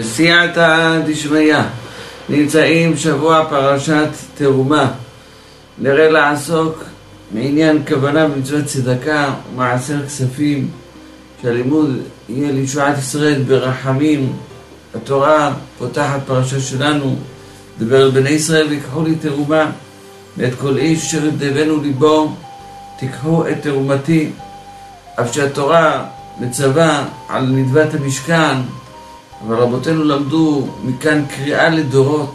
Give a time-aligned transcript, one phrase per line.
[0.00, 1.56] בסייעתא דשמיא
[2.28, 4.92] נמצאים שבוע פרשת תרומה.
[5.78, 6.84] נראה לעסוק
[7.34, 10.68] מעניין כוונה במצוות צדקה ומעשר כספים
[11.42, 11.90] שהלימוד
[12.28, 14.32] יהיה לישועת ישראל ברחמים.
[14.94, 17.16] התורה פותחת פרשה שלנו,
[17.78, 19.70] דבר על בני ישראל ויקחו לי תרומה
[20.36, 22.34] ואת כל איש אשר ידבנו ליבו
[22.98, 24.30] תיקחו את תרומתי.
[25.20, 26.04] אף שהתורה
[26.40, 28.56] מצווה על נדבת המשכן
[29.46, 32.34] אבל רבותינו למדו מכאן קריאה לדורות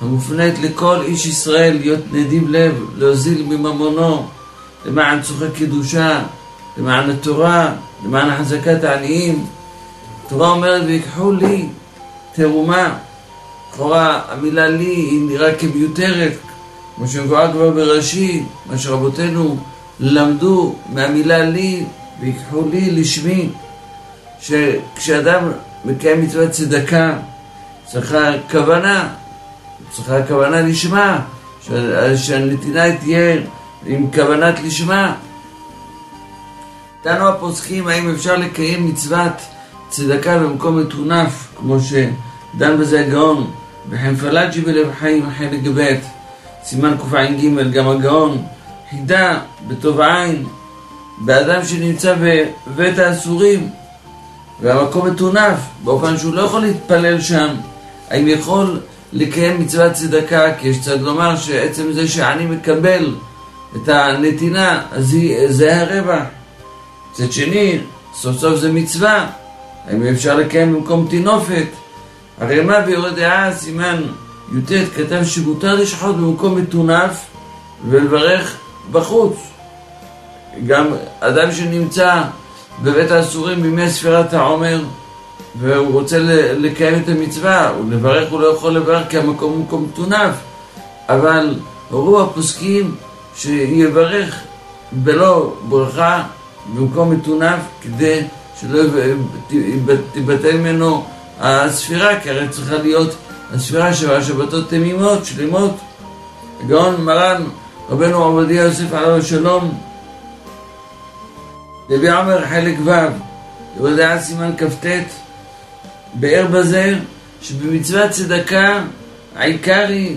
[0.00, 4.26] המופנית לכל איש ישראל להיות נדיב לב, להוזיל מממונו
[4.84, 6.22] למען צורכי קדושה,
[6.78, 7.72] למען התורה,
[8.04, 9.46] למען החזקת העניים.
[10.26, 11.68] התורה אומרת ויקחו לי
[12.34, 12.98] תרומה.
[13.72, 16.32] לכאורה המילה לי היא נראה כמיותרת,
[16.96, 19.56] כמו שמבואר כבר בראשי, מה שרבותינו
[20.00, 21.84] למדו מהמילה לי
[22.20, 23.48] ויקחו לי לשמי,
[24.40, 25.50] שכשאדם
[25.84, 27.18] מקיים מצוות צדקה,
[27.86, 29.08] צריכה כוונה,
[29.90, 31.20] צריכה כוונה לשמה,
[32.16, 33.36] שהנתינה תהיה
[33.86, 35.14] עם כוונת לשמה.
[37.04, 39.32] דנו הפוסקים האם אפשר לקיים מצוות
[39.88, 43.50] צדקה במקום מטונף, כמו שדן בזה הגאון,
[43.90, 45.94] וכן פלאג'י בלב חיים חלק ב',
[46.64, 48.42] סימן קע"ג, גם הגאון
[48.90, 49.38] חידה
[49.68, 50.46] בטוב עין,
[51.18, 52.14] באדם שנמצא
[52.66, 53.70] בבית האסורים,
[54.62, 57.48] והמקום מטונף, באופן שהוא לא יכול להתפלל שם,
[58.10, 58.80] האם יכול
[59.12, 63.14] לקיים מצוות צדקה, כי יש צד לומר שעצם זה שאני מקבל
[63.76, 65.16] את הנתינה, אז
[65.48, 66.22] זה הרווח.
[67.12, 67.78] מצד שני,
[68.14, 69.26] סוף סוף זה מצווה,
[69.88, 71.66] האם אפשר לקיים במקום טינופת?
[72.40, 74.02] הרי מה ביורד דעה, סימן
[74.54, 77.24] י"ט, כתב שמותר לשחוט במקום מטונף
[77.88, 78.56] ולברך
[78.90, 79.36] בחוץ.
[80.66, 80.86] גם
[81.20, 82.22] אדם שנמצא
[82.82, 84.80] בבית האסורים בימי ספירת העומר
[85.60, 86.18] והוא רוצה
[86.58, 90.34] לקיים את המצווה, הוא לברך הוא לא יכול לברך כי המקום הוא מקום מטונף
[91.08, 91.54] אבל
[91.90, 92.94] הורו הפוסקים
[93.36, 94.40] שיברך
[94.92, 96.22] בלא ברכה
[96.74, 98.20] במקום מטונף כדי
[98.60, 98.82] שלא
[100.12, 101.04] תיבטל ממנו
[101.40, 103.14] הספירה כי הרי צריכה להיות
[103.54, 105.76] הספירה של השבתות תמימות, שלמות.
[106.64, 107.44] הגאון מרן
[107.90, 109.78] רבנו עובדיה יוסף עליו השלום
[111.90, 112.90] לוי עומר חלק ו',
[113.76, 114.86] יהודה סימן כ"ט,
[116.14, 116.94] באר בזה
[117.42, 118.84] שבמצוות צדקה
[119.36, 120.16] העיקר היא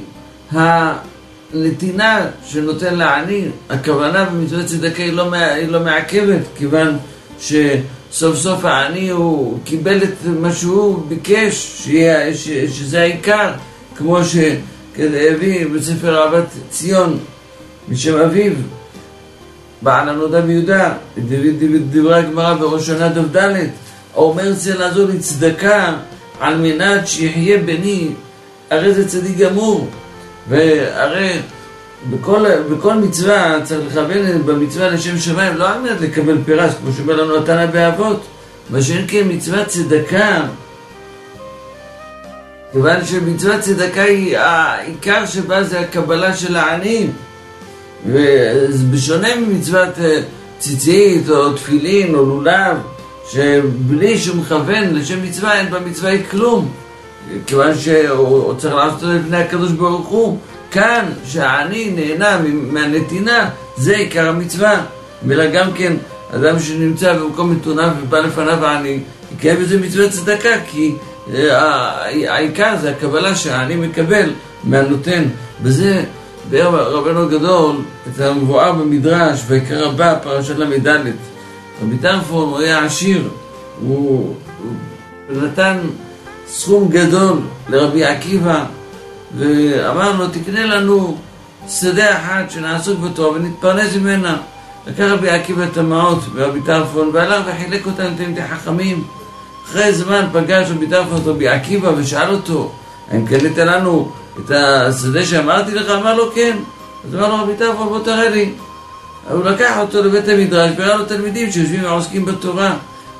[0.51, 6.97] הנתינה שנותן לעני, הכוונה במצוות צדקה היא לא, היא לא מעכבת, כיוון
[7.39, 13.51] שסוף סוף העני הוא קיבל את מה שהוא ביקש, שיה, ש, שזה העיקר,
[13.95, 17.19] כמו שהביא בספר אהבת ציון
[17.89, 18.53] משם אביו,
[19.81, 20.93] בעל הנודע מיהודה,
[21.91, 23.67] דברי הגמרא בראש שנה דף ד',
[24.15, 25.93] האומר צריך לעזור לי צדקה
[26.39, 28.07] על מנת שיחיה בני,
[28.69, 29.87] הרי זה צדיק גמור,
[30.49, 31.39] והרי
[32.09, 37.23] בכל, בכל מצווה צריך לכוון במצווה לשם שמיים, לא על מנת לקבל פרס, כמו שאומר
[37.23, 38.25] לנו התנא באבות,
[38.69, 40.41] מה שאין כן מצוות צדקה,
[42.71, 47.13] כיוון שמצוות צדקה היא העיקר שבה זה הקבלה של העניים.
[48.05, 50.21] ובשונה ממצוות אה,
[50.59, 52.77] ציצית או תפילין או לולב,
[53.31, 56.71] שבלי שהוא מכוון לשם מצווה אין במצווה כלום,
[57.47, 60.37] כיוון שהוא צריך לעשות את זה לפני הקדוש ברוך הוא.
[60.71, 64.81] כאן, שהעני נהנה מהנתינה, זה עיקר המצווה.
[65.31, 65.93] אלא גם כן,
[66.35, 68.99] אדם שנמצא במקום מתונה ובא לפניו העני,
[69.35, 70.95] יקיים בזה מצוות צדקה, כי
[71.33, 74.29] אה, העיקר זה הקבלה שהעני מקבל
[74.63, 75.23] מהנותן.
[75.63, 76.03] וזה
[76.49, 77.75] ביאר רבנו הגדול
[78.07, 80.87] את המבואר במדרש, ויקרא בה, פרשת ל"ד.
[81.83, 83.29] רבי טרפון הוא היה עשיר,
[83.81, 84.35] הוא,
[85.29, 85.77] הוא נתן
[86.47, 88.63] סכום גדול לרבי עקיבא,
[89.37, 91.17] ואמר לו, תקנה לנו
[91.69, 94.37] שדה אחת שנעסוק בתורה ונתפרנס ממנה.
[94.87, 99.03] לקח רבי עקיבא את המעות ורבי טרפון, והלך וחילק אותם לתלמידי חכמים.
[99.65, 102.71] אחרי זמן פגש רבי טרפון את רבי עקיבא ושאל אותו,
[103.11, 105.89] האם קנית לנו את השדה שאמרתי לך?
[105.89, 106.57] אמר לו כן.
[107.07, 108.53] אז אמר לו רבי טרפון בוא תראה לי.
[109.31, 112.75] הוא לקח אותו לבית המדרש וראה לו תלמידים שיושבים ועוסקים בתורה.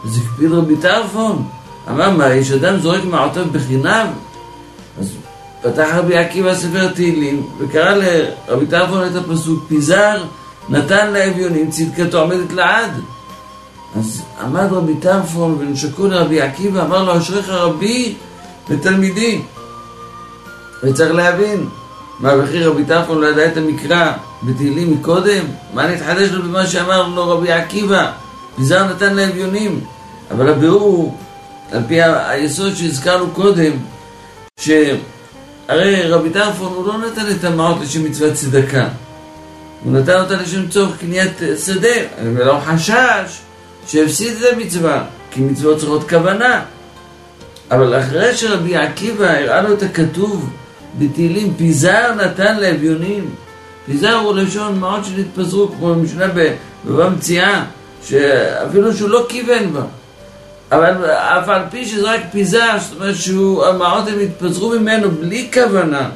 [0.05, 1.43] אז הקפיד רבי טרפון.
[1.89, 4.07] אמר מה, יש אדם זורק מעותיו בחינם?
[4.99, 5.11] אז
[5.61, 10.23] פתח רבי עקיבא ספר תהילים וקרא לרבי טרפון את הפסוק פיזר
[10.69, 12.91] נתן לאביונים צדקתו עומדת לעד.
[13.95, 18.15] אז עמד רבי טרפון ונשקו לרבי עקיבא אמר לו אשריך רבי
[18.69, 19.41] ותלמידי
[20.83, 21.69] וצריך להבין,
[22.19, 24.11] מה וכי רבי טרפון לא ידע את המקרא
[24.43, 25.45] בתהילים מקודם?
[25.73, 28.11] מה נתחדש לו במה שאמר לו רבי עקיבא?
[28.55, 29.79] פיזר נתן לאביונים.
[30.31, 31.17] אבל הביאור הוא
[31.71, 33.71] על פי היסוד שהזכרנו קודם,
[34.59, 38.87] שהרי רבי טרפון הוא לא נתן את המעות לשם מצוות צדקה.
[39.83, 41.87] הוא נתן אותה לשם צורך קניית שדה,
[42.23, 43.39] ולא חשש
[43.87, 46.61] שהפסיד את המצווה, כי מצוות צריכות כוונה.
[47.71, 50.49] אבל אחרי שרבי עקיבא הראה לו את הכתוב
[50.99, 53.29] בתהילים, פיזר נתן לאביונים.
[53.85, 56.25] פיזר הוא לשון מעות שנתפזרו, כמו במשנה
[56.85, 57.63] בבא מציאה,
[58.05, 59.83] שאפילו שהוא לא כיוון בה.
[60.71, 66.09] אבל אף על פי שזה רק פיזר, זאת אומרת שהמעות הם התפזרו ממנו בלי כוונה,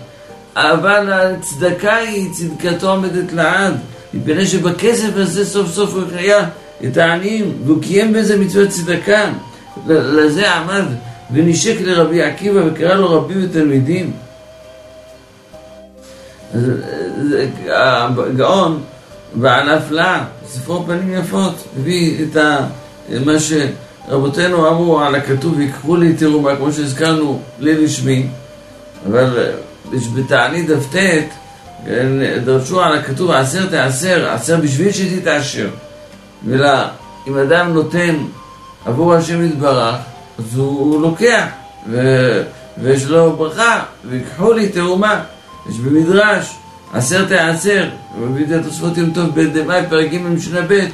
[0.56, 3.74] אבל הצדקה היא, צדקתו עומדת לעד,
[4.14, 6.46] מפני שבכסף הזה סוף סוף הוא היה
[6.86, 9.30] את העניים, והוא קיים בזה מצוות צדקה.
[9.88, 10.84] לזה עמד
[11.34, 14.12] ונשק לרבי עקיבא וקרא לו רבים ותלמידים.
[17.70, 18.82] הגאון
[19.34, 19.80] בעל
[20.48, 22.38] ספרו פנים יפות, הביא את
[23.26, 28.28] מה שרבותינו אמרו על הכתוב, יקחו לי תרומה, כמו שהזכרנו, לי לשמי,
[29.08, 29.52] אבל
[30.16, 31.30] בתענית דף ט'
[32.46, 35.70] דרשו על הכתוב עשר תעשר, עשר בשביל שתתעשר.
[36.48, 38.16] ואם אדם נותן
[38.86, 39.96] עבור השם יתברך,
[40.40, 41.46] אז הוא לוקח,
[41.90, 42.02] ו...
[42.78, 45.22] ויש לו ברכה, ויקחו לי תרומה.
[45.70, 46.56] יש במדרש,
[46.94, 50.86] עשר תעשר, מביא את התוספות יום טוב בדמאי, פרק ג' משנה ב',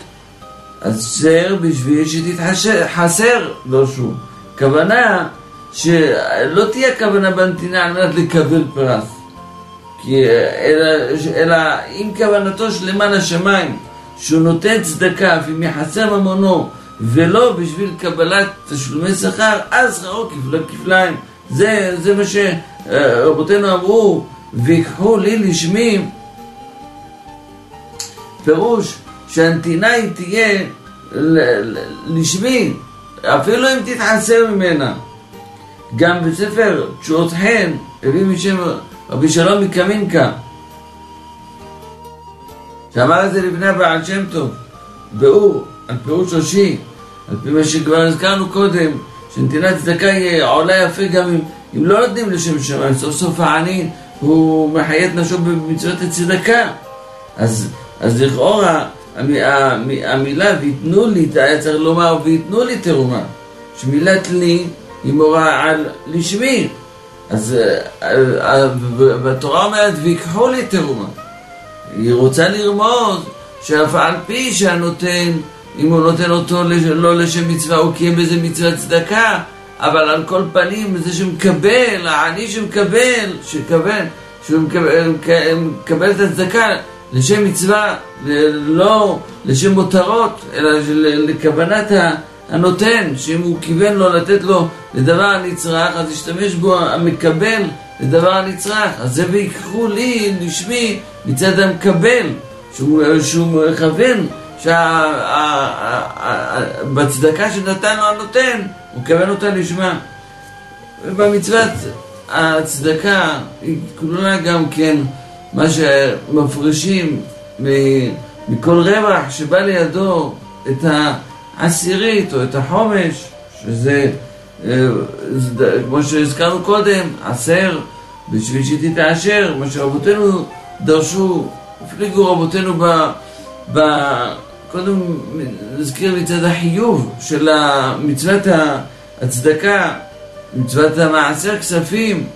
[0.82, 4.12] עשר בשביל שתתחסר דרשו.
[4.60, 5.28] כוונה
[5.74, 9.04] שלא תהיה כוונה בנתינה על מנת לקבל פרס.
[10.04, 10.26] כי
[10.62, 10.86] אלא,
[11.36, 11.56] אלא
[11.92, 13.78] אם כוונתו שלמען השמיים,
[14.18, 16.70] שהוא נותן צדקה אף אם יחסר ממונו
[17.02, 20.28] ולא בשביל קבלת תשלומי שכר, אז שכרו
[20.70, 21.16] כפליים.
[21.50, 26.06] זה, זה מה שרבותינו אמרו, ויקחו לי לשמי.
[28.44, 28.96] פירוש
[29.28, 30.60] שהנתינה היא תהיה
[32.08, 32.74] לשמי,
[33.22, 34.94] אפילו אם תתחסר ממנה.
[35.96, 37.72] גם בספר תשועות חן,
[38.04, 38.58] הביא משם
[39.10, 40.32] רבי שלום מקמינקה,
[42.94, 44.50] שאמר את זה לבני הבעל שם טוב,
[45.12, 46.78] באור, על פירוש ראשי,
[47.30, 48.92] על פי מה שכבר הזכרנו קודם,
[49.36, 51.40] שנתינת צדקה היא עולה יפה גם אם,
[51.78, 53.90] אם לא נותנים לשם שמיים, סוף סוף העני
[54.22, 56.72] הוא מחיה את נפשו במצוות הצדקה.
[57.38, 57.70] אז,
[58.02, 58.86] אז לכאורה
[60.06, 63.22] המילה ויתנו לי, היה צריך לומר ויתנו לי תרומה,
[63.82, 64.64] שמילת לי
[65.04, 66.68] היא מורה על לשמי.
[67.30, 67.58] אז
[69.24, 71.06] בתורה אומרת ויקחו לי תרומה.
[71.98, 73.20] היא רוצה לרמוז
[73.64, 75.32] שאף על פי שהנותן
[75.80, 79.40] אם הוא נותן אותו לא לשם מצווה, הוא קיים בזה מצוות צדקה,
[79.82, 84.06] אבל על כל פנים, זה שמקבל, העני שמקבל, שקבל,
[84.48, 85.14] שהוא מקבל,
[85.56, 86.68] מקבל את הצדקה
[87.14, 87.96] לשם מצווה,
[88.52, 90.70] לא לשם מותרות, אלא
[91.02, 91.92] לכוונת
[92.50, 97.64] הנותן, שאם הוא כיוון לו לתת לו לדבר הנצרך, אז ישתמש בו המקבל
[98.00, 98.92] לדבר הנצרך.
[99.00, 102.28] אז זה ויקחו לי, לשמי, מצד המקבל,
[102.76, 104.28] שהוא, שהוא מכוון
[106.84, 108.62] שבצדקה שנתן לו הנותן,
[108.94, 110.00] הוא מקבל אותה לשמה.
[111.06, 111.72] ובמצוות
[112.30, 114.98] הצדקה היא כלולה גם כן
[115.54, 117.22] מה שמפרישים
[118.50, 120.36] מכל רווח שבא לידו
[120.70, 120.86] את
[121.58, 123.26] העשירית או את החומש,
[123.64, 124.12] שזה,
[124.66, 124.88] אה,
[125.86, 127.80] כמו שהזכרנו קודם, עשר,
[128.30, 130.46] בשביל שתתעשר, מה שרבותינו
[130.82, 131.48] דרשו,
[131.82, 132.74] הפליגו רבותינו
[133.74, 133.82] ב...
[134.72, 135.20] קודם
[135.78, 137.50] נזכיר מצד החיוב של
[138.04, 138.42] מצוות
[139.22, 139.94] הצדקה,
[140.54, 142.28] מצוות המעשר כספים,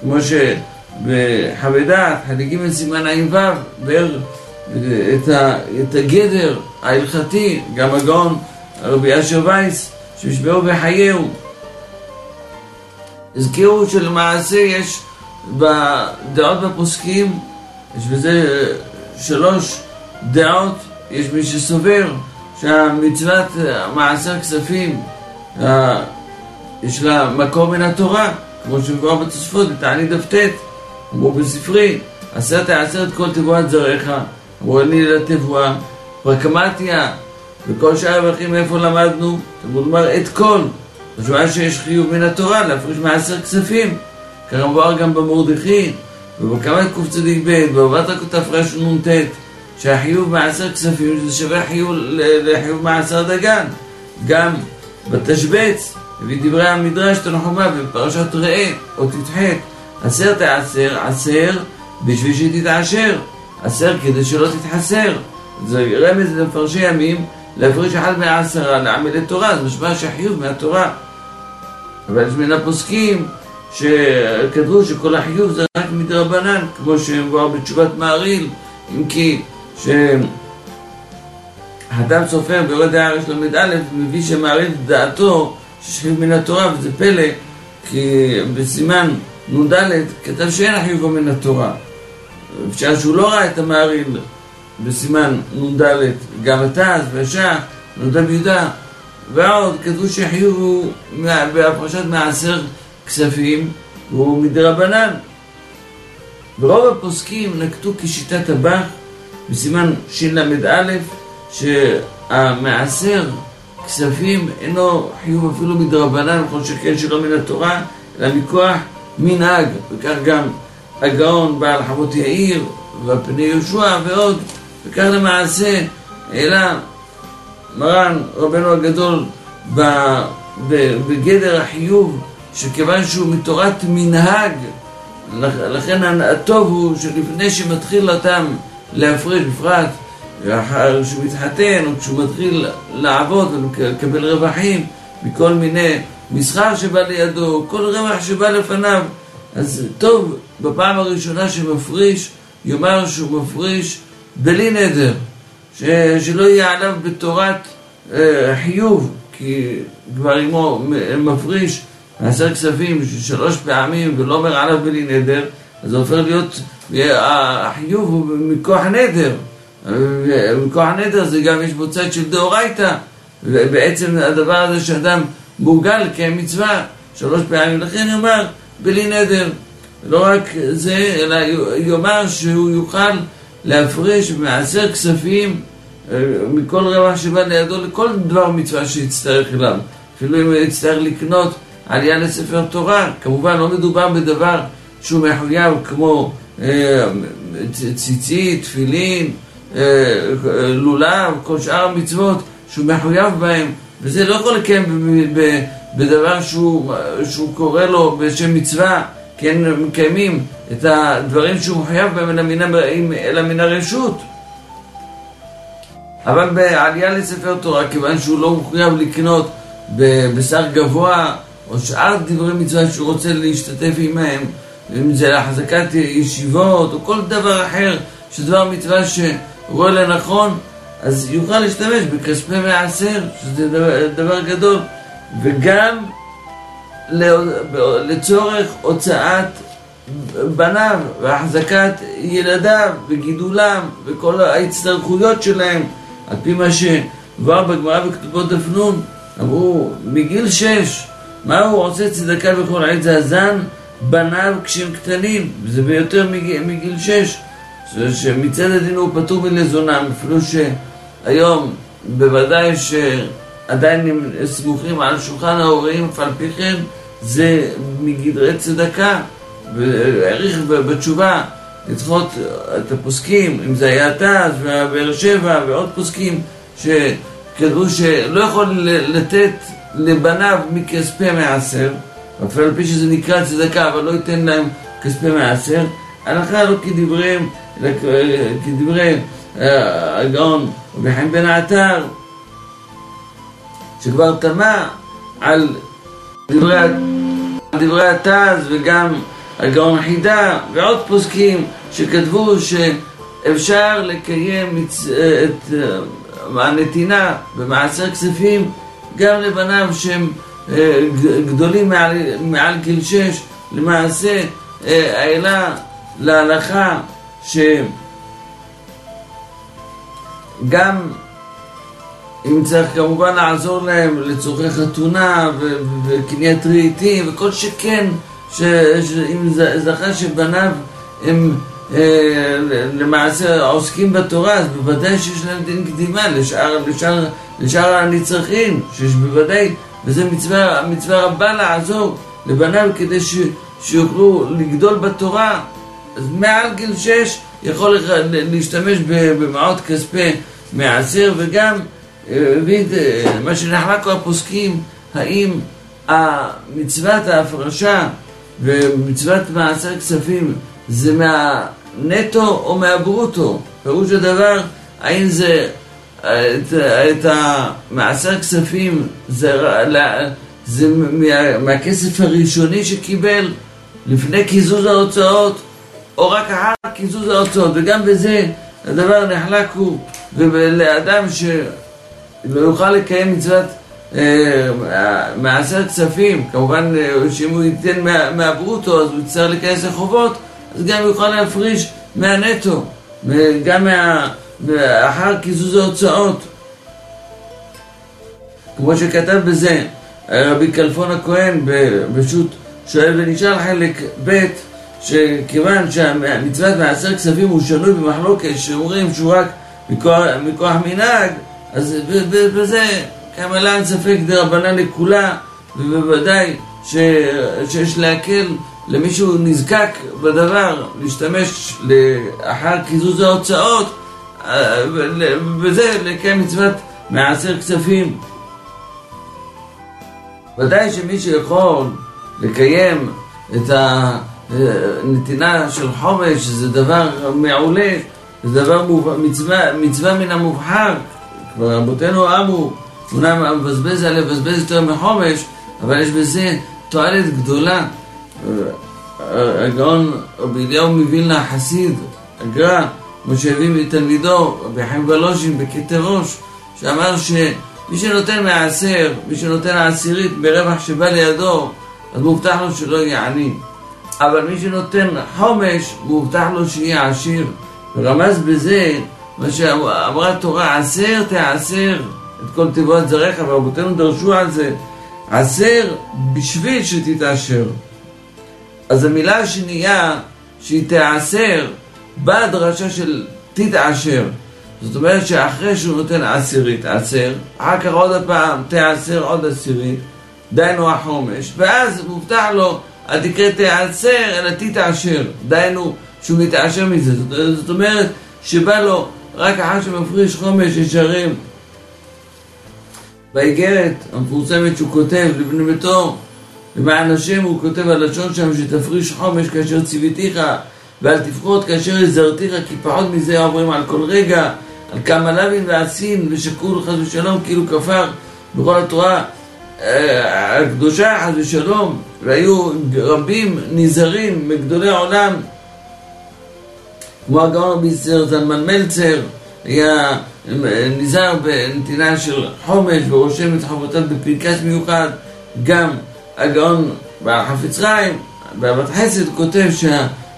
[0.00, 3.36] כמו שבחווי דעת, חלק ג' סימן ע"ו,
[3.84, 4.18] באר
[5.14, 5.28] את,
[5.82, 8.38] את הגדר ההלכתי, גם הגאון
[8.82, 11.28] רבי אשר וייס, שהשבעו בחייהו.
[13.36, 15.00] הזכירו שלמעשה יש
[15.58, 17.38] בדעות בפוסקים,
[17.98, 18.66] יש בזה
[19.18, 19.80] שלוש
[20.30, 20.76] דעות
[21.10, 22.12] יש מי שסובר
[22.60, 23.46] שהמצוות
[23.94, 25.02] מעשר כספים
[26.82, 28.32] יש לה מקור מן התורה,
[28.64, 30.34] כמו שמבואר בתוספות, בתענית דף ט',
[31.14, 31.98] אמרו בספרי,
[32.34, 34.10] עשרת העשרת כל תבואת זרעך,
[34.62, 35.74] אמרו אני לתבואה,
[36.22, 37.12] פרקמטיה,
[37.68, 39.38] וכל שאר הרווחים איפה למדנו?
[39.62, 40.60] תלמוד לומר את כל,
[41.18, 43.96] משמע שיש חיוב מן התורה להפריש מעשר כספים,
[44.52, 45.92] מבואר גם במרדכי,
[46.40, 49.08] ובקמת קצ"ב, בבת תר"ש נ"ט
[49.80, 53.64] שהחיוב מעשר כספים זה שווה חיוב לחיוב מעשר דגן.
[54.26, 54.54] גם
[55.10, 55.94] בתשבץ,
[56.26, 59.38] ודברי המדרש תנחומה בפרשת ראה, או ת"ח,
[60.04, 61.58] עשר תעשר, עשר
[62.06, 63.18] בשביל שתתעשר,
[63.62, 65.12] עשר כדי שלא תתחסר.
[65.66, 67.24] זה רמז למפרשי ימים
[67.56, 70.92] להפריש אחד מעשרה לעמל תורה, זה משמע שהחיוב מהתורה.
[72.08, 73.26] אבל יש מן הפוסקים
[73.74, 78.48] שכתבו שכל החיוב זה רק מדרבנן, כמו שמבואר בתשובת מעריל,
[78.94, 79.42] אם כי
[79.84, 80.02] שאדם
[82.28, 87.22] סופר ביורד הארץ ל"א מביא שמעריל את דעתו שחיוב מן התורה, וזה פלא,
[87.90, 89.14] כי בסימן
[89.48, 89.72] נ"ד
[90.24, 91.74] כתב שאין החיוב מן התורה.
[92.70, 94.20] אפשר שהוא לא ראה את המעריל
[94.84, 95.82] בסימן נ"ד,
[96.42, 97.56] גם התז והשח,
[97.96, 98.68] נ"ד ביהודה,
[99.34, 100.92] ועוד כתבו שהחיוב הוא
[101.54, 102.62] בהפרשת מעשר
[103.06, 103.70] כספים
[104.10, 105.10] והוא מדרבנן.
[106.60, 108.82] ורוב הפוסקים נקטו כשיטת הבח
[109.50, 110.96] בסימן של"א
[111.52, 113.30] שהמעשר
[113.86, 117.82] כספים אינו חיוב אפילו מדרבנן, כל שכן שלא מן התורה,
[118.20, 118.76] אלא מכוח
[119.18, 120.42] מנהג, וכך גם
[121.02, 122.64] הגאון בעל חמות יאיר
[123.06, 124.38] והפני יהושע ועוד,
[124.86, 125.82] וכך למעשה
[126.32, 126.78] העלה
[127.76, 129.24] מרן רבנו הגדול
[131.08, 132.20] בגדר החיוב
[132.54, 134.52] שכיוון שהוא מתורת מנהג
[135.42, 138.46] לכן הטוב הוא שלפני שמתחיל אותם
[138.92, 139.88] להפריש בפרט
[141.02, 144.86] כשהוא מתחתן או כשהוא מתחיל לעבוד ולקבל רווחים
[145.22, 145.98] מכל מיני
[146.30, 149.02] מסחר שבא לידו, כל רווח שבא לפניו.
[149.54, 152.30] אז טוב בפעם הראשונה שמפריש
[152.64, 153.98] יאמר שהוא מפריש
[154.36, 155.14] בלי נדר
[155.78, 155.84] ש...
[156.20, 157.56] שלא יהיה עליו בתורת
[158.12, 159.78] אה, חיוב כי
[160.16, 161.82] כבר אם הוא מפריש
[162.20, 165.44] מעשר כספים שלוש פעמים ולא אומר עליו בלי נדר,
[165.84, 166.60] זה הופך להיות,
[167.10, 169.32] החיוב הוא מכוח נדר.
[170.66, 172.96] מכוח נדר זה גם יש בו צד של דאורייתא.
[173.44, 175.22] ובעצם הדבר הזה שאדם
[175.58, 176.84] מורגל כמצווה
[177.14, 178.46] שלוש פעמים, לכן אומר
[178.82, 179.48] בלי נדר.
[180.08, 181.36] לא רק זה, אלא
[181.76, 183.10] יאמר שהוא יוכל
[183.64, 185.60] להפריש מעשר כספים
[186.12, 186.18] אה,
[186.52, 189.76] מכל רווח שבא לידו לכל דבר מצווה שיצטרך אליו.
[190.16, 191.54] אפילו אם הוא יצטרך לקנות
[191.88, 193.12] עלייה לספר תורה.
[193.22, 194.60] כמובן לא מדובר בדבר
[195.00, 197.08] שהוא מחויב כמו אה,
[197.94, 199.30] ציצית, תפילין,
[199.76, 199.82] אה,
[200.68, 202.42] לולב, כל שאר המצוות
[202.72, 203.66] שהוא מחויב בהם,
[204.02, 204.84] וזה לא יכול לקיים
[205.96, 209.04] בדבר שהוא, שהוא קורא לו בשם מצווה,
[209.38, 212.30] כי הם מקיימים את הדברים שהוא מחויב בהם
[213.12, 214.20] אלא מן, הרשות.
[216.26, 219.50] אבל בעלייה לספר תורה, כיוון שהוא לא מחויב לקנות
[219.96, 221.36] בבשר גבוה
[221.70, 224.40] או שאר דברי מצווה שהוא רוצה להשתתף עמהם,
[224.96, 227.96] אם זה להחזקת ישיבות או כל דבר אחר,
[228.32, 230.58] שדבר מצווה שרואה לנכון,
[231.02, 234.78] אז יוכל להשתמש בכספי מעשר, שזה דבר, דבר גדול,
[235.42, 236.04] וגם
[238.08, 239.46] לצורך הוצאת
[240.56, 245.82] בניו והחזקת ילדיו וגידולם וכל ההצטרכויות שלהם,
[246.28, 249.02] על פי מה שכבר בגמרא בכתובות דפנון,
[249.40, 251.06] אמרו מגיל שש
[251.44, 253.58] מה הוא עושה צדקה בכל עת זה הזן
[254.00, 257.38] בניו כשהם קטנים, וזה ביותר מגיל, מגיל שש,
[258.12, 266.18] שמצד הדין הוא פטור מלזונם, אפילו שהיום בוודאי שעדיין הם סמוכים על שולחן ההורים, אף
[266.18, 266.74] על פי כן
[267.22, 269.20] זה מגדרי צדקה,
[269.76, 271.42] והעריך בתשובה
[271.88, 272.30] לדחות
[272.76, 276.40] את הפוסקים, אם זה היה תז והבאר שבע ועוד פוסקים
[276.78, 279.52] שכתבו שלא יכול לתת
[279.94, 281.90] לבניו מכספי מעשר,
[282.46, 284.68] אפילו על פי שזה נקרא צדקה, אבל לא ייתן להם
[285.02, 285.84] כספי מעשר,
[286.26, 287.48] הלכה לא כדבריהם,
[288.64, 289.16] כדברי
[289.58, 292.04] אה, הגאון רבי חיים בן עטר,
[294.04, 294.88] שכבר תמה
[295.40, 295.68] על
[297.72, 299.14] דברי, התז וגם
[299.58, 308.70] הגאון חידה ועוד פוסקים שכתבו שאפשר לקיים את אה, הנתינה במעשר כספים
[309.16, 310.49] גם לבניו שהם אה,
[311.46, 314.42] גדולים מעל, מעל גיל שש, למעשה
[314.86, 315.76] אה, העלה
[316.20, 317.00] להלכה
[317.44, 317.76] שגם
[322.46, 325.50] אם צריך כמובן לעזור להם לצורכי חתונה
[326.08, 328.06] וקניית רהיטים וכל שכן
[328.50, 330.70] שאם זכה שבניו
[331.26, 331.56] הם
[331.94, 332.58] אה,
[332.94, 337.24] למעשה עוסקים בתורה, אז בוודאי שיש להם דין קדימה לשאר, לשאר,
[337.60, 343.36] לשאר הנצרכים, שיש בוודאי, וזו מצווה, מצווה רבה לעזור לבניו כדי ש,
[343.82, 345.64] שיוכלו לגדול בתורה.
[346.16, 347.98] אז מעל גיל שש יכול
[348.32, 350.32] להשתמש במעות כספי
[350.72, 351.78] מעשר וגם
[352.30, 354.82] הביא אה, מה שנחלקו הפוסקים,
[355.14, 355.60] האם
[356.76, 358.08] מצוות ההפרשה
[358.62, 360.54] ומצוות מעשר כספים
[360.88, 361.66] זה מה...
[361.98, 363.60] נטו או מהברוטו.
[363.82, 364.60] פירוש הדבר,
[365.00, 365.68] האם זה
[366.24, 366.72] את,
[367.10, 369.52] את המעשר כספים זה,
[370.66, 373.52] זה מה, מהכסף הראשוני שקיבל
[374.06, 375.60] לפני קיזוז ההוצאות,
[376.18, 378.46] או רק אחר קיזוז ההוצאות, וגם בזה
[378.84, 379.98] הדבר נחלק הוא,
[380.36, 383.66] ולאדם שלא יוכל לקיים מצוות
[384.14, 384.68] אה,
[385.36, 390.36] מעשר כספים, כמובן אה, שאם הוא ייתן מה, מהברוטו אז הוא יצטרך להיכנס לחובות,
[390.76, 392.84] אז גם הוא יוכל להפריש מהנטו,
[393.64, 394.28] גם מה,
[395.08, 396.42] אחר קיזוז ההוצאות.
[398.76, 399.86] כמו שכתב בזה
[400.28, 401.60] רבי כלפון הכהן
[402.14, 402.46] בשו"ת
[402.86, 404.46] שואל ונשאל חלק ב'
[405.02, 409.46] שכיוון שהמצוות מעשר כספים הוא שנוי במחלוקת שאומרים שהוא רק
[409.90, 411.30] מכוח, מכוח מנהג
[411.72, 411.96] אז
[412.54, 412.86] בזה
[413.36, 415.36] כמה אין ספק דרבנן לכולה
[415.76, 416.96] ובוודאי ש,
[417.68, 418.46] שיש להקל
[418.88, 419.90] למי שהוא נזקק
[420.22, 423.99] בדבר להשתמש לאחר קיזוז ההוצאות
[425.58, 426.72] וזה לקיים מצוות
[427.10, 428.18] מעשר כספים
[430.58, 431.86] ודאי שמי שיכול
[432.40, 433.10] לקיים
[433.56, 433.70] את
[434.50, 437.96] הנתינה של חומש זה דבר מעולה,
[438.44, 439.16] זה דבר מוב...
[439.16, 440.94] מצווה, מצווה מן המובחר.
[441.54, 442.72] כבר רבותינו אמו,
[443.14, 445.44] אמנם המבזבז עליה מבזבז יותר מחומש,
[445.82, 447.86] אבל יש בזה תועלת גדולה.
[449.34, 451.98] הגאון רבי אליהו מווילנה החסיד,
[452.40, 452.86] הגר"א,
[453.24, 456.36] כמו שהביא מתלמידו, רבי חיים ולושין בכתר ראש,
[456.80, 457.32] שאמר ש...
[457.90, 461.70] מי שנותן מעשר, מי שנותן עשירית ברווח שבא לידו,
[462.14, 463.52] אז מובטח לו שלא יהיה עני.
[464.20, 467.46] אבל מי שנותן חומש, מובטח לו שיהיה עשיר.
[467.96, 468.98] ורמז בזה
[469.38, 472.02] מה שאמרה התורה, עשר תעשר
[472.44, 474.74] את כל תיבות זרעך, ורבותינו דרשו על זה,
[475.30, 475.94] עשר
[476.32, 477.64] בשביל שתתעשר.
[478.88, 480.20] אז המילה השנייה,
[480.60, 481.66] שהיא תעשר,
[482.16, 484.24] באה דרשה של תתעשר.
[484.82, 489.98] זאת אומרת שאחרי שהוא נותן עשירית, עשר, אחר כך עוד פעם תעשר עוד עשירית,
[490.52, 497.12] דהיינו החומש, ואז מובטח לו, אל תקרא תעשר, אלא תתעשר, דהיינו שהוא מתעשר מזה.
[497.54, 498.06] זאת אומרת
[498.42, 501.34] שבא לו רק אחר שמפריש חומש ישרים.
[503.34, 506.16] באיגרת המפורסמת שהוא כותב לבני ביתו,
[506.76, 510.40] למען השם הוא כותב הלשון שם שתפריש חומש כאשר ציוויתיך
[511.02, 514.52] ואל תפחות כאשר הזהרתיך כי פחות מזה עוברים על כל רגע
[514.92, 518.04] על כמה לוין ועשין ושקול חס ושלום כאילו כפר
[518.54, 519.24] בכל התורה
[519.82, 525.36] אה, הקדושה חס ושלום והיו רבים נזהרים מגדולי העולם.
[527.26, 529.20] כמו הגאון רבי סר זלמן מלצר
[529.64, 530.18] היה
[530.98, 535.08] נזהר בנתינה של חומש ורושם את חובותיו בפנקס מיוחד.
[535.62, 535.90] גם
[536.36, 536.90] הגאון
[537.24, 538.18] בעל חפץ חיים
[538.54, 539.68] באהבת חסד כותב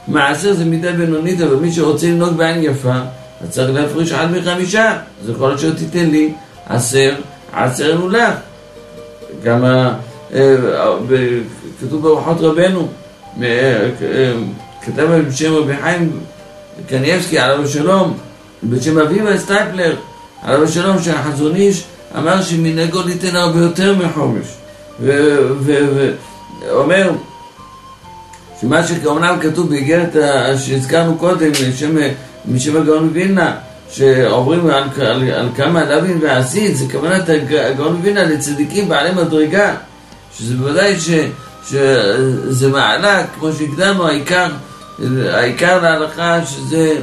[0.06, 2.98] שהמעשר זה מידה בינונית אבל מי שרוצה לנהוג בעין יפה
[3.42, 6.32] אז צריך להפריש עד מחמישה, אז יכול להיות שתיתן לי
[6.66, 7.14] עשר,
[7.52, 8.32] עשר לולב.
[9.44, 9.64] גם
[11.80, 12.88] כתוב באורחות רבנו,
[14.82, 16.20] כתב בשם רבי חיים
[16.88, 18.18] קניאבסקי עליו השלום,
[18.64, 19.96] בשם אביבה סטייפלר
[20.42, 21.84] עליו השלום שהחזון איש
[22.18, 24.46] אמר שמנהגו ניתן הרבה יותר מחומש
[26.60, 27.10] ואומר
[28.62, 30.16] שמה שאומנם כתוב באיגרת
[30.58, 31.96] שהזכרנו קודם, שם
[32.46, 33.54] משם הגאון מווילנה,
[33.90, 39.74] שעוברים על, על, על כמה לווין ועשית, זה כוונת הגאון מווילנה לצדיקים בעלי מדרגה,
[40.38, 41.10] שזה בוודאי ש,
[41.68, 44.48] שזה מעלה, כמו שהקדמנו, העיקר,
[45.32, 46.94] העיקר להלכה שזה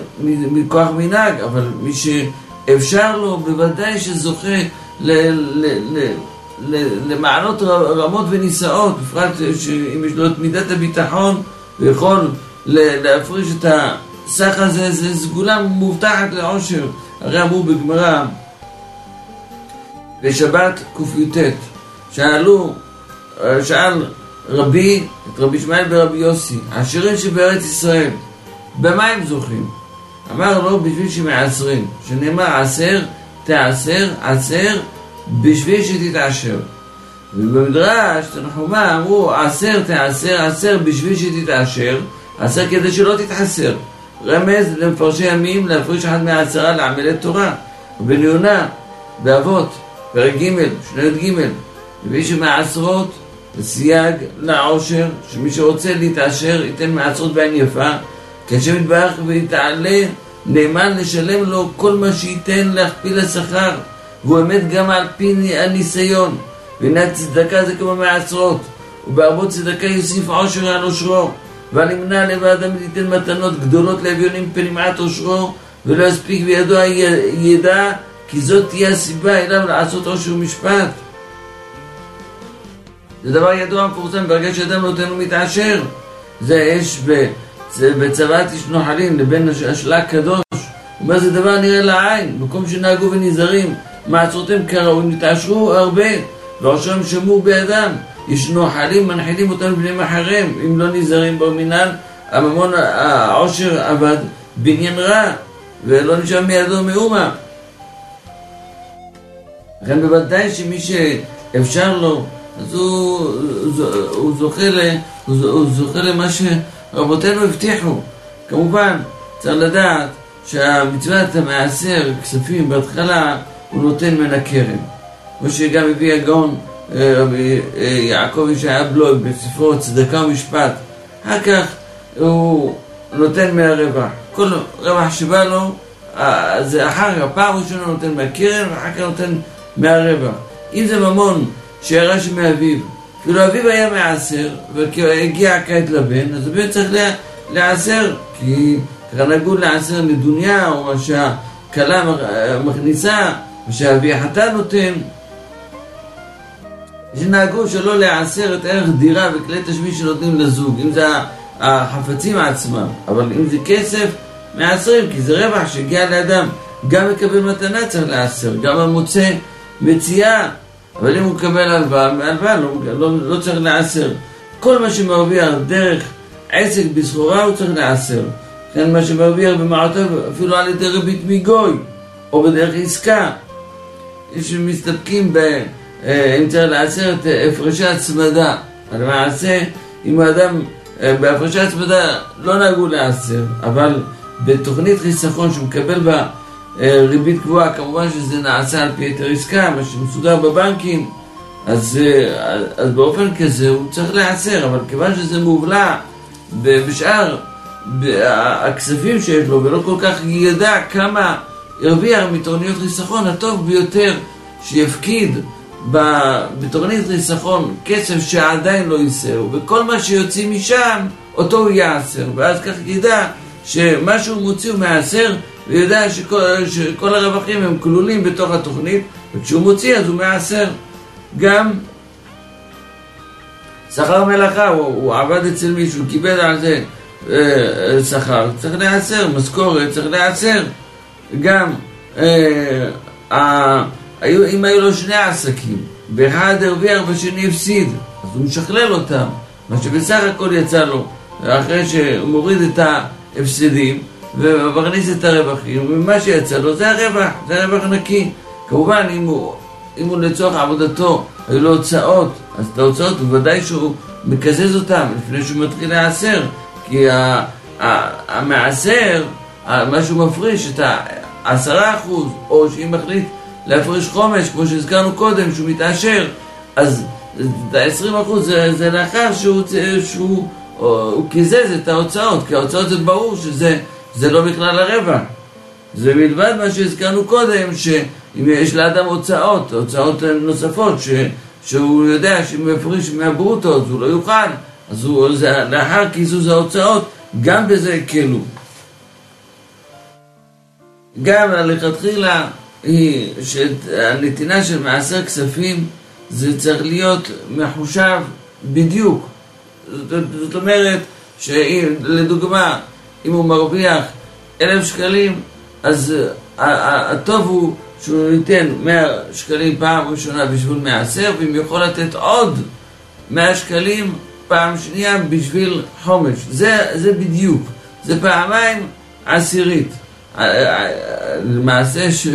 [0.52, 4.48] מכוח מנהג, אבל מי שאפשר לו, בוודאי שזוכה
[5.00, 6.08] ל, ל, ל, ל,
[7.08, 7.62] למעלות
[7.98, 11.42] רמות ונישאות, בפרט שאם יש לו את מידת הביטחון,
[11.80, 12.28] הוא יכול
[12.66, 13.96] להפריש את ה...
[14.30, 16.88] סך הזה זה סגולה מובטחת לעושר.
[17.22, 18.26] הרי אמרו בגמרא,
[20.24, 21.38] בשבת קי"ט,
[22.12, 22.74] שאלו,
[23.64, 24.06] שאל
[24.50, 28.10] רבי, את רבי ישמעאל ורבי יוסי, העשירים שבארץ ישראל,
[28.76, 29.70] במה הם זוכים?
[30.32, 33.02] אמר לו, בשביל שמעשרים, שנאמר עשר,
[33.44, 34.82] תעשר, עשר,
[35.42, 36.60] בשביל שתתעשר.
[37.34, 42.00] ובמדרש, תנחומה, אמרו עשר, תעשר, עשר, בשביל שתתעשר,
[42.40, 43.76] עשר כדי שלא תתחסר.
[44.26, 47.56] רמז למפרשי ימים להפריש אחד מהעשרה לעמלי תורה.
[48.00, 48.68] ובן יונה,
[49.24, 49.74] באבות,
[50.14, 50.56] פרק ג',
[50.92, 51.48] שני י"ג,
[52.06, 53.12] מביא שמעשרות
[53.62, 57.90] סייג לעושר, שמי שרוצה להתעשר ייתן מעשרות בעין יפה,
[58.48, 60.02] כי השם יתברך ויתעלה,
[60.46, 63.72] נאמן לשלם לו כל מה שייתן להכפיל השכר,
[64.24, 66.38] והוא אמת גם על פי הניסיון.
[66.82, 68.62] והנה הצדקה זה כמו מעשרות,
[69.08, 71.32] ובערבות צדקה יוסיף עושר על עושרו.
[71.74, 75.54] והנמנע לבד אדם ייתן מתנות גדולות לאביונים פנימעת עושרו
[75.86, 77.92] ולא יספיק בידו הידע
[78.28, 80.90] כי זאת תהיה הסיבה אליו לעשות עושר משפט
[83.24, 85.84] זה דבר ידוע מפורסם, ברגע שאדם נותן הוא מתעשר.
[86.42, 87.02] זה יש
[87.82, 90.42] בצוות איש נוחלים לבין השלה הקדוש.
[90.52, 90.60] הוא
[91.00, 93.76] אומר זה דבר נראה לעין, מקום שנהגו ונזהרים,
[94.08, 96.08] מעצורתם כראוי, נתעשרו הרבה,
[96.62, 97.92] ועושרם שמור בידם.
[98.28, 101.90] יש נוחלים, מנחילים אותם בני אחריהם, אם לא נזהרים במנהל,
[102.32, 104.18] הממון העושר עבד
[104.56, 105.32] בעניין רע,
[105.86, 107.32] ולא נשאר מידו מאומה.
[109.82, 112.26] לכן בוודאי שמי שאפשר לו,
[112.60, 113.20] אז הוא,
[114.12, 114.62] הוא, זוכה,
[115.26, 118.00] הוא, הוא זוכה למה שרבותינו הבטיחו.
[118.50, 119.00] כמובן,
[119.40, 120.10] צריך לדעת
[120.46, 123.38] שהמצוות המעשר כספים בהתחלה
[123.70, 124.78] הוא נותן מן הקרן.
[125.40, 126.56] כמו שגם הביא הגאון
[126.96, 130.72] אה, רבי אה, יעקב ישעיה בלוי בספרו צדקה ומשפט.
[131.26, 131.66] אחר כך
[132.18, 132.76] הוא
[133.14, 134.12] נותן מהרווח.
[134.34, 135.72] כל רווח שבא לו,
[136.18, 139.36] אה, זה אחר, הפעם ראשונה נותן מהקרן ואחר כך נותן
[139.78, 140.36] מהרווח.
[140.74, 141.46] אם זה ממון
[141.82, 142.80] שירש מאביו,
[143.24, 146.90] כאילו אביו היה מעשר והגיע הקיץ לבן, אז הבן צריך
[147.54, 148.78] לעשר, כי
[149.14, 152.04] נגעו לעשר לדוניה, או מה שהכלה
[152.66, 153.32] מכניסה,
[153.70, 154.94] מה שאבי החתן נותן.
[157.20, 161.08] שנהגו שלא לעשר את ערך דירה וכלי תשמיש שנותנים לזוג, אם זה
[161.60, 164.10] החפצים עצמם, אבל אם זה כסף,
[164.56, 166.48] מעשרים, כי זה רווח שהגיע לאדם.
[166.88, 169.32] גם מקבל מתנה צריך לעשר, גם המוצא
[169.82, 170.50] מציאה,
[171.00, 174.12] אבל אם הוא מקבל הלוואה, הלוואה לא, לא, לא צריך לעשר.
[174.60, 176.04] כל מה שמרוויח דרך
[176.52, 178.22] עסק בסחורה הוא צריך לעשר.
[178.72, 181.74] לכן מה שמרוויח במעותיו אפילו על ידי ריבית מגוי,
[182.34, 183.32] או בדרך עסקה.
[184.42, 185.38] שמסתפקים ב...
[186.06, 188.58] אה, אם צריך לעשר את הפרשי הצמדה.
[188.94, 189.60] למעשה,
[190.06, 190.62] אם האדם
[191.02, 194.04] אה, בהפרשי הצמדה לא נהגו לעשר, אבל
[194.46, 196.28] בתוכנית חיסכון שהוא מקבל בה
[196.80, 201.10] אה, ריבית גבוהה, כמובן שזה נעשה על פי היתר עסקה, מה שמסודר בבנקים,
[201.68, 202.00] אז,
[202.78, 205.96] אז באופן כזה הוא צריך לעשר, אבל כיוון שזה מובלע
[206.64, 207.38] בשאר
[208.64, 211.38] הכספים שיש לו, ולא כל כך ידע כמה
[211.82, 214.14] ירוויח מתוכניות חיסכון, הטוב ביותר
[214.64, 215.38] שיפקיד
[216.60, 221.00] בתוכנית חיסכון כסף שעדיין לא ייסר, וכל מה שיוציא משם,
[221.38, 223.28] אותו הוא יעשר, ואז כך ידע
[223.66, 225.36] שמה שהוא מוציא הוא מעשר,
[225.68, 229.04] ויודע שכל, שכל הרווחים הם כלולים בתוך התוכנית,
[229.36, 230.66] וכשהוא מוציא אז הוא מעשר.
[231.38, 231.72] גם
[233.96, 236.84] שכר מלאכה, הוא, הוא עבד אצל מישהו, קיבל על זה
[237.30, 240.64] אה, אה שכר, צריך להיעשר, משכורת צריך להיעשר.
[241.42, 241.72] גם
[242.18, 242.90] אה,
[243.32, 243.84] אה,
[244.22, 245.78] היו, אם היו לו שני עסקים,
[246.10, 247.88] באחד הרוויח בשני הפסיד,
[248.24, 249.26] אז הוא משכלל אותם,
[249.70, 251.08] מה שבסך הכל יצא לו,
[251.44, 254.02] אחרי שהוא מוריד את ההפסדים
[254.38, 258.32] ומכניס את הרווחים, ומה שיצא לו זה הרווח, זה הרווח נקי.
[258.70, 259.54] כמובן, אם הוא,
[259.98, 265.44] אם הוא לצורך עבודתו היו לו הוצאות, אז את ההוצאות בוודאי שהוא מקזז אותם לפני
[265.44, 266.44] שהוא מתחיל להעשר,
[266.86, 267.06] כי
[268.28, 269.24] המעשר,
[269.70, 270.80] מה שהוא מפריש, את
[271.46, 273.26] העשרה אחוז, או שאם מחליט
[273.68, 276.28] להפריש חומש, כמו שהזכרנו קודם, שהוא מתעשר,
[276.76, 277.04] אז
[277.74, 279.64] ה-20% זה, זה לאחר שהוא,
[280.04, 283.80] שהוא הוא קיזז את ההוצאות, כי ההוצאות זה ברור שזה
[284.16, 285.22] זה לא בכלל הרווח.
[285.96, 291.10] זה מלבד מה שהזכרנו קודם, שאם יש לאדם הוצאות, הוצאות נוספות, ש,
[291.66, 294.50] שהוא יודע שאם יפריש מהברוטו אז הוא לא יוכל,
[294.92, 297.10] אז הוא, זה, לאחר קיזוז ההוצאות,
[297.42, 298.40] גם בזה הקלו.
[301.24, 302.48] גם לכתחילה
[302.84, 305.88] היא שהנתינה של מעשר כספים
[306.30, 308.20] זה צריך להיות מחושב
[308.74, 309.28] בדיוק.
[309.92, 311.00] זאת, זאת אומרת
[311.40, 312.80] שלדוגמה,
[313.26, 314.04] אם הוא מרוויח
[314.62, 315.42] אלף שקלים,
[315.84, 316.14] אז
[316.58, 322.60] הטוב הוא שהוא ייתן מאה שקלים פעם ראשונה בשביל מעשר, ואם יכול לתת עוד
[323.32, 324.14] מאה שקלים
[324.48, 326.40] פעם שנייה בשביל חומש.
[326.50, 327.62] זה, זה בדיוק.
[328.04, 328.88] זה פעמיים
[329.26, 329.88] עשירית.
[331.44, 332.28] למעשה ש...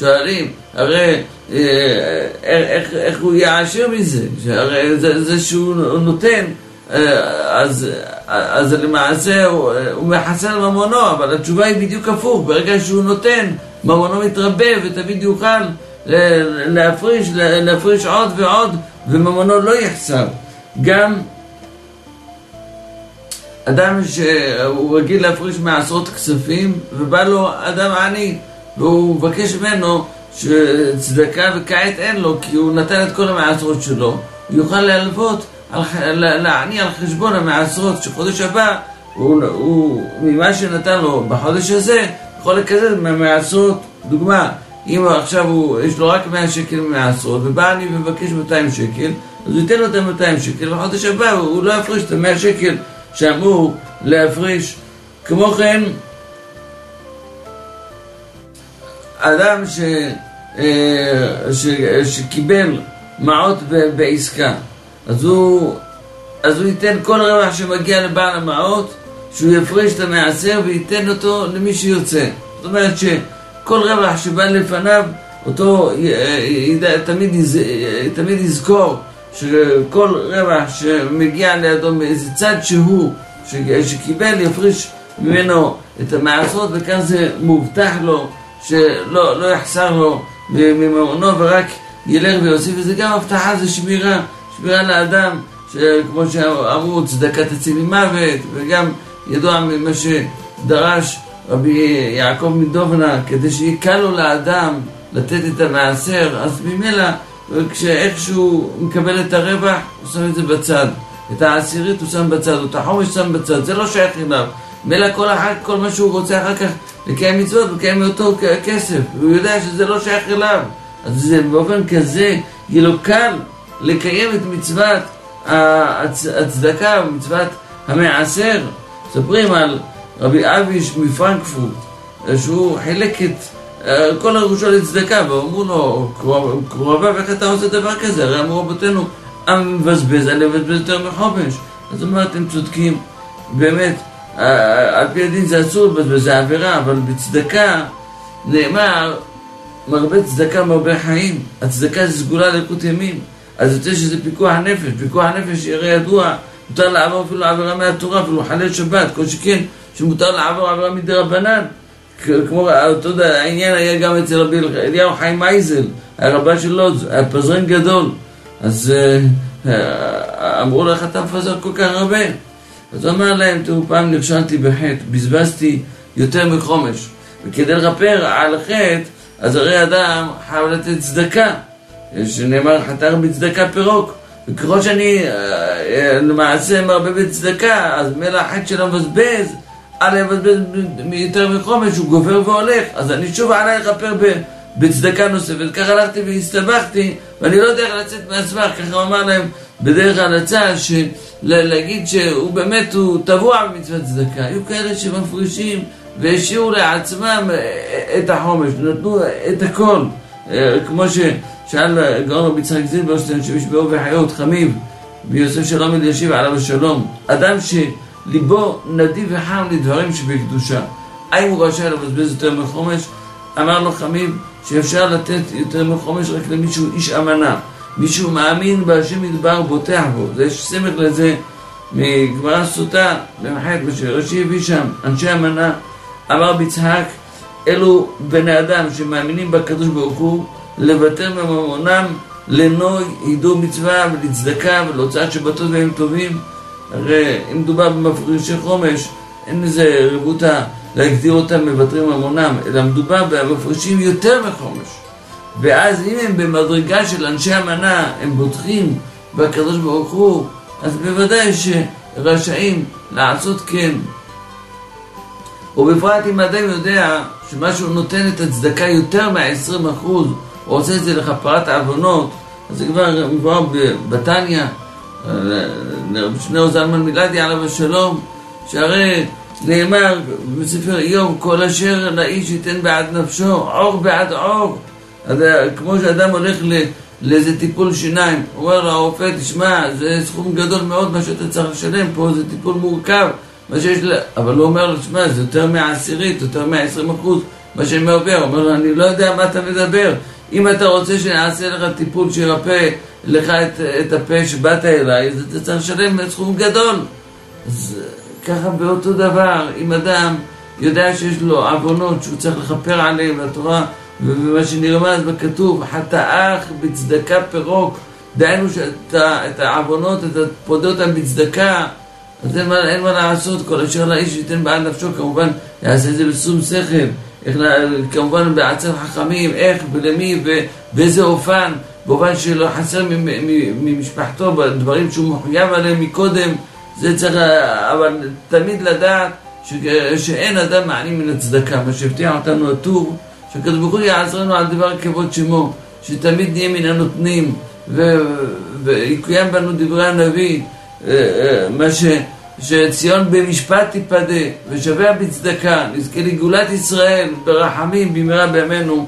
[0.00, 4.26] שואלים, הרי אה, איך, איך הוא יעשיר מזה?
[4.48, 6.44] הרי זה, זה שהוא נותן,
[6.92, 7.86] אה, אז,
[8.26, 13.46] אז למעשה הוא, הוא מחסל ממונו, אבל התשובה היא בדיוק הפוך, ברגע שהוא נותן,
[13.84, 15.60] ממונו מתרבה ותמיד יוכל
[16.66, 18.76] להפריש, להפריש עוד ועוד,
[19.10, 20.26] וממונו לא יחסר.
[20.82, 21.14] גם
[23.64, 28.38] אדם שהוא רגיל להפריש מעשרות כספים, ובא לו אדם עני,
[28.76, 34.18] והוא מבקש ממנו שצדקה וכעת אין לו, כי הוא נתן את כל המעשרות שלו,
[34.48, 35.46] הוא יוכל להלוות,
[36.14, 38.76] לעני על חשבון המעשרות שחודש הבא,
[39.14, 42.06] הוא, הוא, ממה שנתן לו בחודש הזה,
[42.40, 44.52] יכול לקזז מהמעשרות, דוגמה,
[44.86, 49.10] אם עכשיו הוא, יש לו רק 100 שקל ממעשרות, ובא אני ומבקש 200 שקל,
[49.46, 52.76] אז הוא ייתן לו את ה-200 שקל, בחודש הבא הוא לא יפריש את ה-100 שקל
[53.14, 54.76] שאמור להפריש.
[55.24, 55.82] כמו כן,
[59.18, 59.80] אדם ש,
[60.58, 61.66] אה, ש,
[62.04, 62.80] שקיבל
[63.18, 63.58] מעות
[63.96, 64.54] בעסקה,
[65.06, 65.76] אז הוא,
[66.42, 68.94] אז הוא ייתן כל רווח שמגיע לבעל המעות,
[69.34, 72.28] שהוא יפריש את המעשר וייתן אותו למי שיוצא.
[72.56, 75.04] זאת אומרת שכל רווח שבא לפניו,
[75.46, 75.90] אותו
[76.44, 77.58] ידע, תמיד, יז,
[78.14, 78.96] תמיד יזכור
[79.34, 83.12] שכל רווח שמגיע לידו מאיזה צד שהוא,
[83.82, 88.28] שקיבל, יפריש ממנו את המעשרות, וכאן זה מובטח לו
[88.64, 91.66] שלא לא יחסר לו ממעונו ורק
[92.06, 94.20] ילך ויוסיף, וזה גם הבטחה, זה שמירה,
[94.56, 95.40] שמירה לאדם,
[96.10, 98.92] כמו שאמרו, צדקה תציל ממוות, וגם
[99.30, 104.74] ידוע ממה שדרש רבי יעקב מדובנה, כדי שיהיה קל לו לאדם
[105.12, 107.04] לתת את המעשר, אז ממילא,
[107.70, 110.86] כשאיכשהו מקבל את הרווח, הוא שם את זה בצד.
[111.32, 114.46] את העשירית הוא שם בצד, או את החומש שם בצד, זה לא שייך אליו.
[114.84, 116.70] מילא כל אחד, כל מה שהוא רוצה אחר כך
[117.06, 120.60] לקיים מצוות, לקיים מאותו כסף, והוא יודע שזה לא שייך אליו.
[121.04, 122.36] אז זה באופן כזה,
[122.68, 123.32] יהיה לו קל
[123.80, 125.02] לקיים את מצוות
[125.46, 127.48] הצדקה, מצוות
[127.88, 128.60] המעשר.
[129.08, 129.78] מספרים על
[130.20, 131.72] רבי אביש מפרנקפורט,
[132.36, 133.59] שהוא חילק את
[134.18, 136.12] כל הראשון לצדקה, ואמרו לו,
[136.68, 138.24] קרוביו, איך אתה עושה דבר כזה?
[138.24, 139.08] הרי אמרו רבותינו,
[139.48, 141.54] עם מבזבז, אני מבזבז יותר מחומש.
[141.92, 142.98] אז אומר, אתם צודקים,
[143.52, 144.00] באמת,
[144.92, 147.84] על פי הדין זה אסור לבזבז, זה עבירה, אבל בצדקה
[148.46, 149.16] נאמר,
[149.88, 151.42] מרבה צדקה מרבה חיים.
[151.62, 153.20] הצדקה זה סגולה לאיכות ימים.
[153.58, 154.92] אז יוצא שזה פיקוח נפש.
[154.98, 156.34] פיקוח נפש הרי ידוע,
[156.70, 159.58] מותר לעבור אפילו עבירה מהתורה, אפילו חלל שבת, כל שכן
[159.94, 161.64] שמותר לעבור עבירה מדי רבנן.
[162.48, 165.84] כמו, אתה יודע, העניין היה גם אצל רבי אליהו חיים אייזל,
[166.18, 168.10] הרבה של לודז, היה פזרן גדול.
[168.60, 169.20] אז אה,
[169.66, 172.18] אה, אמרו לו, איך אתה מפזר כל כך הרבה?
[172.92, 175.82] אז הוא אמר להם, תראו, פעם נכשלתי בחטא, בזבזתי
[176.16, 177.08] יותר מחומש.
[177.46, 179.00] וכדי לכפר על חטא,
[179.38, 181.54] אז הרי אדם חייב לתת צדקה.
[182.26, 184.14] שנאמר, חתר בצדקה פירוק.
[184.48, 189.52] וככל שאני אה, למעשה מרבה בצדקה, אז מילא החטא שלו מבזבז,
[190.00, 190.58] עלי מבזבז
[191.12, 192.84] יותר מחומש, הוא גובר והולך.
[192.94, 194.14] אז אני שוב עלי לכפר
[194.76, 195.74] בצדקה נוספת.
[195.74, 198.70] ככה הלכתי והסתבכתי, ואני לא יודע איך לצאת מהסבך.
[198.78, 199.42] ככה הוא אמר להם
[199.82, 200.72] בדרך כלל הצעה,
[201.42, 204.44] להגיד שהוא באמת, הוא טבוע במצוות צדקה.
[204.44, 205.84] היו כאלה שמפרישים
[206.20, 207.50] והשאירו לעצמם
[208.18, 210.04] את החומש, נתנו את הכל.
[210.86, 214.76] כמו ששאל גאון רבי יצחק זילברשטיין, שמשבעו וחיות חמיב,
[215.30, 217.14] ויוסף שלום אלישיב עליו השלום.
[217.26, 217.60] אדם
[218.24, 220.80] שליבו נדיב וחם לדברים שבקדושה.
[221.30, 223.02] האם הוא רשאי לבזבז יותר מחומש?
[223.58, 227.56] אמר לו חמיב שאפשר לתת יותר מחומש רק למישהו איש אמנה.
[227.96, 230.42] מישהו מאמין בהשם ידבר בוטח בו.
[230.42, 231.36] יש סמך לזה
[231.92, 235.72] מגמרא סוטה, מה שרש"י הביא שם, אנשי אמנה,
[236.30, 237.04] אמר ביצחק,
[237.68, 240.46] אלו בני אדם שמאמינים בקדוש ברוך הוא,
[240.78, 242.04] לוותר מממונם
[242.48, 246.38] לנוי, ידעו מצווה ולצדקה ולהוצאת שבתות והם טובים.
[246.92, 249.08] הרי אם מדובר במפרישי חומש,
[249.46, 250.62] אין איזה רבותא
[250.96, 254.88] להגדיר אותם מוותרים ממונם, אלא מדובר במפרישים יותר מחומש.
[255.60, 258.98] ואז אם הם במדרגה של אנשי אמנה, הם בוטחים
[259.34, 260.46] בקדוש ברוך הוא,
[260.82, 263.92] אז בוודאי שרשאים לעשות כן.
[265.76, 270.34] ובפרט אם אדם יודע שמה שהוא נותן את הצדקה יותר מה-20%, הוא
[270.66, 272.30] עושה את זה לכפרת העוונות,
[272.70, 273.66] אז זה כבר מבואר
[274.08, 274.64] בתניא,
[276.12, 278.20] לרבי שניאור זלמן מילדי עליו השלום,
[278.70, 279.24] שהרי
[279.64, 280.18] נאמר
[280.58, 284.78] בספר איוב, כל אשר לאיש ייתן בעד נפשו, עור בעד עור.
[285.26, 285.44] אז
[285.76, 286.56] כמו שאדם הולך
[287.22, 292.30] לאיזה טיפול שיניים, אומר לרופא, תשמע, זה סכום גדול מאוד מה שאתה צריך לשלם פה,
[292.36, 293.28] זה טיפול מורכב,
[293.68, 294.18] מה שיש ל...
[294.36, 297.42] אבל הוא אומר לו, תשמע, זה יותר מהעשירית, יותר מהעשרים אחוז,
[297.74, 298.36] מה שאני עובר.
[298.36, 300.14] הוא אומר לו, אני לא יודע מה אתה מדבר.
[300.52, 302.88] אם אתה רוצה שנעשה לך טיפול שירפא
[303.24, 306.96] לך את, את הפה שבאת אליי, אז אתה צריך לשלם סכום גדול.
[307.66, 307.96] אז
[308.46, 310.34] ככה באותו דבר, אם אדם
[310.80, 313.86] יודע שיש לו עוונות שהוא צריך לכפר עליהם, והתורה
[314.26, 317.98] ומה שנרמז בכתוב, חטאך בצדקה פירוק,
[318.36, 321.86] דהיינו שאת העוונות, אתה פודה אותם בצדקה,
[322.44, 325.48] אז אין מה, אין מה לעשות, כל אשר לאיש ייתן בעד נפשו, כמובן
[325.82, 327.06] יעשה את זה בשום שכל,
[327.46, 327.56] איך,
[328.12, 331.72] כמובן בעצר חכמים, איך ולמי ובאיזה אופן,
[332.10, 333.04] באופן שלא חסר
[333.82, 336.50] ממשפחתו בדברים שהוא מחויב עליהם מקודם,
[337.00, 337.36] זה צריך,
[337.92, 339.32] אבל תמיד לדעת
[339.64, 339.74] ש,
[340.16, 343.16] שאין אדם מעלים מן הצדקה, מה שהבטיח אותנו הטור
[343.52, 347.54] שהקדוש ברוך הוא יעזרנו על דבר כבוד שמו, שתמיד נהיה מן הנותנים,
[347.88, 348.16] ו...
[348.84, 350.62] ויקוים בנו דברי הנביא,
[351.06, 352.04] אה, אה, מה ש...
[352.62, 359.06] שציון במשפט תיפדה ושביה בצדקה, נזכה לגאולת ישראל ברחמים במהרה בימינו